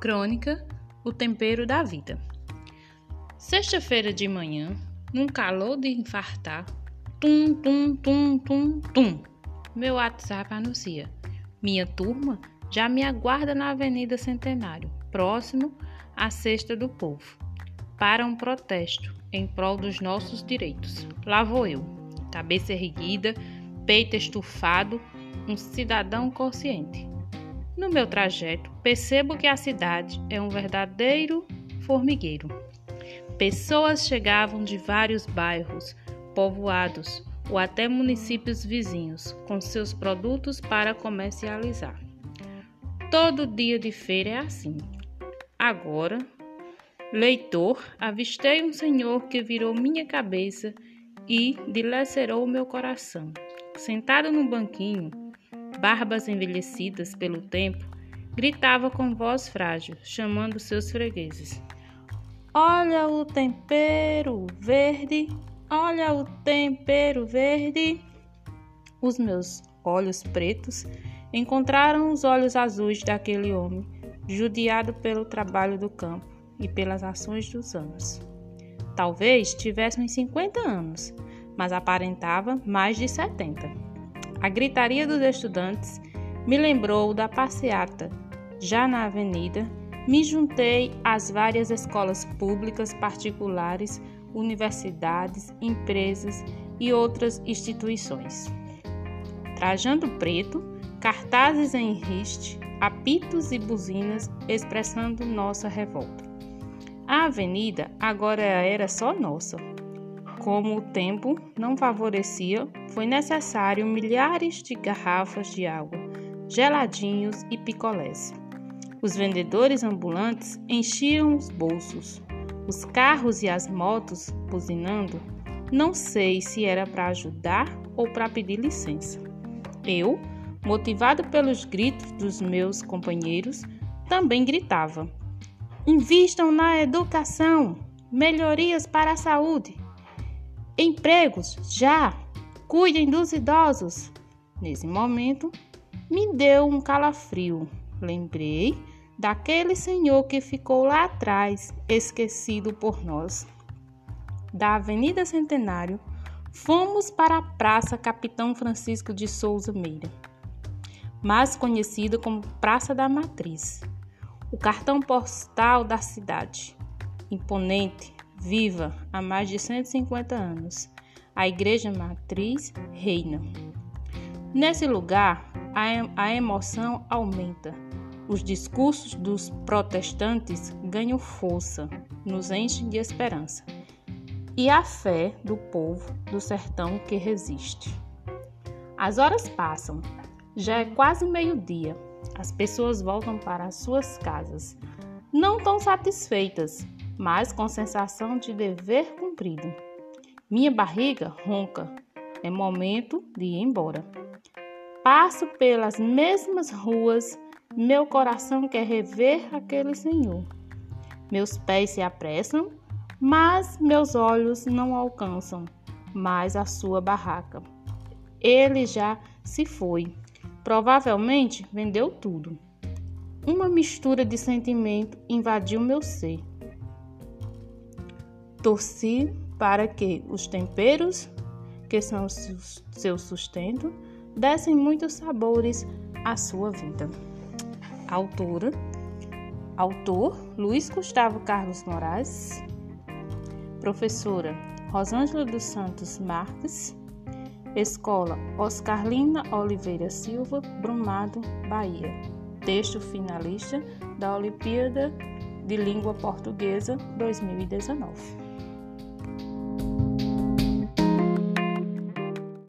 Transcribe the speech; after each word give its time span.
Crônica 0.00 0.62
O 1.02 1.10
Tempero 1.10 1.66
da 1.66 1.82
Vida. 1.82 2.20
Sexta-feira 3.38 4.12
de 4.12 4.28
manhã, 4.28 4.76
num 5.12 5.26
calor 5.26 5.78
de 5.78 5.88
infartar, 5.88 6.66
tum, 7.18 7.54
tum, 7.54 7.96
tum, 7.96 8.38
tum, 8.38 8.80
tum, 8.80 9.22
meu 9.74 9.94
WhatsApp 9.94 10.52
anuncia: 10.52 11.10
Minha 11.62 11.86
turma 11.86 12.38
já 12.70 12.90
me 12.90 13.02
aguarda 13.02 13.54
na 13.54 13.70
Avenida 13.70 14.18
Centenário, 14.18 14.90
próximo 15.10 15.72
à 16.14 16.30
Cesta 16.30 16.76
do 16.76 16.90
Povo, 16.90 17.38
para 17.98 18.24
um 18.24 18.36
protesto 18.36 19.14
em 19.32 19.46
prol 19.46 19.78
dos 19.78 20.00
nossos 20.00 20.44
direitos. 20.44 21.06
Lá 21.24 21.42
vou 21.42 21.66
eu, 21.66 21.82
cabeça 22.30 22.74
erguida, 22.74 23.34
peito 23.86 24.14
estufado, 24.14 25.00
um 25.48 25.56
cidadão 25.56 26.30
consciente 26.30 27.15
no 27.76 27.90
meu 27.90 28.06
trajeto, 28.06 28.70
percebo 28.82 29.36
que 29.36 29.46
a 29.46 29.56
cidade 29.56 30.20
é 30.30 30.40
um 30.40 30.48
verdadeiro 30.48 31.46
formigueiro. 31.82 32.48
Pessoas 33.38 34.06
chegavam 34.06 34.64
de 34.64 34.78
vários 34.78 35.26
bairros, 35.26 35.94
povoados 36.34 37.22
ou 37.50 37.58
até 37.58 37.86
municípios 37.86 38.64
vizinhos 38.64 39.32
com 39.46 39.60
seus 39.60 39.92
produtos 39.92 40.60
para 40.60 40.94
comercializar. 40.94 42.00
Todo 43.10 43.46
dia 43.46 43.78
de 43.78 43.92
feira 43.92 44.30
é 44.30 44.38
assim. 44.38 44.78
Agora, 45.58 46.18
leitor, 47.12 47.82
avistei 47.98 48.62
um 48.62 48.72
senhor 48.72 49.28
que 49.28 49.42
virou 49.42 49.74
minha 49.74 50.04
cabeça 50.04 50.74
e 51.28 51.56
dilacerou 51.68 52.46
meu 52.46 52.66
coração. 52.66 53.32
Sentado 53.76 54.32
no 54.32 54.48
banquinho, 54.48 55.10
barbas 55.76 56.28
envelhecidas 56.28 57.14
pelo 57.14 57.40
tempo, 57.40 57.84
gritava 58.34 58.90
com 58.90 59.14
voz 59.14 59.48
frágil, 59.48 59.96
chamando 60.02 60.58
seus 60.58 60.90
fregueses. 60.90 61.62
Olha 62.52 63.06
o 63.06 63.24
tempero 63.24 64.46
verde, 64.58 65.28
olha 65.70 66.12
o 66.14 66.24
tempero 66.42 67.26
verde. 67.26 68.00
Os 69.00 69.18
meus 69.18 69.62
olhos 69.84 70.22
pretos 70.22 70.86
encontraram 71.32 72.12
os 72.12 72.24
olhos 72.24 72.56
azuis 72.56 73.02
daquele 73.02 73.52
homem, 73.52 73.86
judiado 74.26 74.94
pelo 74.94 75.24
trabalho 75.24 75.78
do 75.78 75.90
campo 75.90 76.26
e 76.58 76.66
pelas 76.66 77.02
ações 77.02 77.48
dos 77.50 77.74
anos. 77.74 78.20
Talvez 78.96 79.54
tivesse 79.54 80.00
uns 80.00 80.12
50 80.12 80.60
anos, 80.60 81.14
mas 81.56 81.72
aparentava 81.72 82.60
mais 82.64 82.96
de 82.96 83.06
70. 83.06 83.85
A 84.40 84.48
gritaria 84.48 85.06
dos 85.06 85.20
estudantes 85.20 86.00
me 86.46 86.58
lembrou 86.58 87.14
da 87.14 87.28
passeata. 87.28 88.10
Já 88.60 88.86
na 88.86 89.04
avenida, 89.04 89.68
me 90.06 90.22
juntei 90.22 90.92
às 91.02 91.30
várias 91.30 91.70
escolas 91.70 92.24
públicas, 92.38 92.94
particulares, 92.94 94.00
universidades, 94.34 95.52
empresas 95.60 96.44
e 96.78 96.92
outras 96.92 97.42
instituições. 97.44 98.46
Trajando 99.56 100.08
preto, 100.18 100.62
cartazes 101.00 101.74
em 101.74 101.94
riste, 101.94 102.60
apitos 102.80 103.52
e 103.52 103.58
buzinas 103.58 104.30
expressando 104.48 105.24
nossa 105.24 105.66
revolta. 105.66 106.24
A 107.08 107.24
avenida 107.24 107.90
agora 107.98 108.42
era 108.42 108.86
só 108.86 109.12
nossa. 109.12 109.56
Como 110.46 110.76
o 110.76 110.80
tempo 110.80 111.36
não 111.58 111.76
favorecia, 111.76 112.68
foi 112.90 113.04
necessário 113.04 113.84
milhares 113.84 114.62
de 114.62 114.76
garrafas 114.76 115.52
de 115.52 115.66
água, 115.66 115.98
geladinhos 116.48 117.42
e 117.50 117.58
picolés. 117.58 118.32
Os 119.02 119.16
vendedores 119.16 119.82
ambulantes 119.82 120.56
enchiam 120.68 121.34
os 121.34 121.50
bolsos. 121.50 122.22
Os 122.68 122.84
carros 122.84 123.42
e 123.42 123.48
as 123.48 123.66
motos 123.66 124.30
buzinando, 124.48 125.20
não 125.72 125.92
sei 125.92 126.40
se 126.40 126.64
era 126.64 126.86
para 126.86 127.08
ajudar 127.08 127.66
ou 127.96 128.08
para 128.08 128.28
pedir 128.28 128.60
licença. 128.60 129.18
Eu, 129.84 130.16
motivado 130.64 131.24
pelos 131.24 131.64
gritos 131.64 132.12
dos 132.12 132.40
meus 132.40 132.82
companheiros, 132.82 133.64
também 134.08 134.44
gritava: 134.44 135.10
Invistam 135.84 136.52
na 136.52 136.80
educação! 136.80 137.76
Melhorias 138.12 138.86
para 138.86 139.10
a 139.10 139.16
saúde! 139.16 139.85
Empregos, 140.78 141.56
já! 141.70 142.14
Cuidem 142.68 143.08
dos 143.08 143.32
idosos! 143.32 144.12
Nesse 144.60 144.86
momento, 144.86 145.50
me 146.10 146.34
deu 146.34 146.66
um 146.66 146.82
calafrio. 146.82 147.66
Lembrei 148.00 148.76
daquele 149.18 149.74
senhor 149.74 150.24
que 150.24 150.38
ficou 150.40 150.84
lá 150.84 151.04
atrás, 151.04 151.72
esquecido 151.88 152.74
por 152.74 153.02
nós. 153.02 153.46
Da 154.52 154.74
Avenida 154.74 155.24
Centenário, 155.24 155.98
fomos 156.52 157.10
para 157.10 157.38
a 157.38 157.42
Praça 157.42 157.96
Capitão 157.96 158.54
Francisco 158.54 159.14
de 159.14 159.26
Souza 159.26 159.72
Meira, 159.72 160.10
mais 161.22 161.56
conhecida 161.56 162.18
como 162.18 162.46
Praça 162.60 162.94
da 162.94 163.08
Matriz, 163.08 163.80
o 164.52 164.58
cartão 164.58 165.00
postal 165.00 165.84
da 165.84 165.96
cidade. 165.98 166.76
Imponente, 167.30 168.14
viva 168.40 168.94
há 169.12 169.20
mais 169.20 169.48
de 169.48 169.58
150 169.58 170.34
anos. 170.34 170.90
A 171.34 171.46
Igreja 171.46 171.92
Matriz 171.92 172.72
reina. 172.92 173.40
Nesse 174.54 174.86
lugar, 174.86 175.52
a 176.16 176.34
emoção 176.34 177.04
aumenta. 177.10 177.74
Os 178.28 178.42
discursos 178.42 179.14
dos 179.14 179.50
protestantes 179.66 180.74
ganham 180.84 181.18
força, 181.18 181.88
nos 182.24 182.50
enchem 182.50 182.88
de 182.88 182.96
esperança. 182.96 183.64
E 184.56 184.70
a 184.70 184.82
fé 184.82 185.34
do 185.44 185.56
povo 185.56 186.10
do 186.30 186.40
sertão 186.40 186.98
que 187.00 187.16
resiste. 187.16 187.94
As 188.96 189.18
horas 189.18 189.48
passam, 189.50 190.00
já 190.56 190.78
é 190.78 190.86
quase 190.86 191.26
meio-dia. 191.26 191.94
As 192.38 192.50
pessoas 192.50 193.02
voltam 193.02 193.38
para 193.38 193.66
as 193.66 193.74
suas 193.74 194.16
casas, 194.18 194.76
não 195.32 195.62
tão 195.62 195.78
satisfeitas, 195.78 196.86
mas 197.18 197.52
com 197.52 197.68
sensação 197.68 198.38
de 198.38 198.52
dever 198.52 199.14
cumprido. 199.14 199.72
Minha 200.50 200.70
barriga 200.70 201.34
ronca. 201.44 201.94
É 202.42 202.50
momento 202.50 203.24
de 203.36 203.44
ir 203.44 203.62
embora. 203.62 204.04
Passo 205.02 205.46
pelas 205.58 205.98
mesmas 205.98 206.70
ruas, 206.70 207.38
meu 207.74 208.06
coração 208.06 208.68
quer 208.68 208.86
rever 208.86 209.54
aquele 209.54 209.94
senhor. 209.94 210.44
Meus 211.30 211.58
pés 211.58 211.90
se 211.90 212.02
apressam, 212.02 212.70
mas 213.18 213.78
meus 213.78 214.14
olhos 214.14 214.66
não 214.66 214.94
alcançam 214.94 215.64
mais 216.14 216.56
a 216.56 216.64
sua 216.64 217.00
barraca. 217.00 217.62
Ele 218.40 218.86
já 218.86 219.18
se 219.44 219.64
foi. 219.64 220.14
Provavelmente 220.62 221.66
vendeu 221.72 222.10
tudo. 222.10 222.58
Uma 223.46 223.68
mistura 223.68 224.24
de 224.24 224.36
sentimento 224.36 225.16
invadiu 225.28 225.80
meu 225.80 226.02
ser. 226.02 226.40
Torci 228.66 229.32
para 229.60 229.86
que 229.86 230.24
os 230.28 230.48
temperos, 230.48 231.30
que 231.88 232.02
são 232.02 232.26
seu 232.28 233.16
sustento, 233.16 233.92
dessem 234.36 234.74
muitos 234.74 235.12
sabores 235.12 235.86
à 236.24 236.36
sua 236.36 236.72
vida. 236.72 237.08
Autora, 238.08 238.72
autor 239.76 240.36
Luiz 240.58 240.90
Gustavo 240.90 241.38
Carlos 241.44 241.84
Moraes, 241.84 242.60
professora 243.78 244.52
Rosângela 244.90 245.44
dos 245.44 245.62
Santos 245.62 246.18
Marques, 246.18 246.96
Escola 247.76 248.36
Oscarlina 248.58 249.44
Oliveira 249.54 250.10
Silva, 250.10 250.60
Brumado, 250.82 251.40
Bahia. 251.68 252.12
Texto 252.64 253.00
finalista 253.00 253.80
da 254.18 254.36
Olimpíada 254.36 255.12
de 255.68 255.76
Língua 255.76 256.14
Portuguesa 256.14 256.96
2019. 257.16 258.45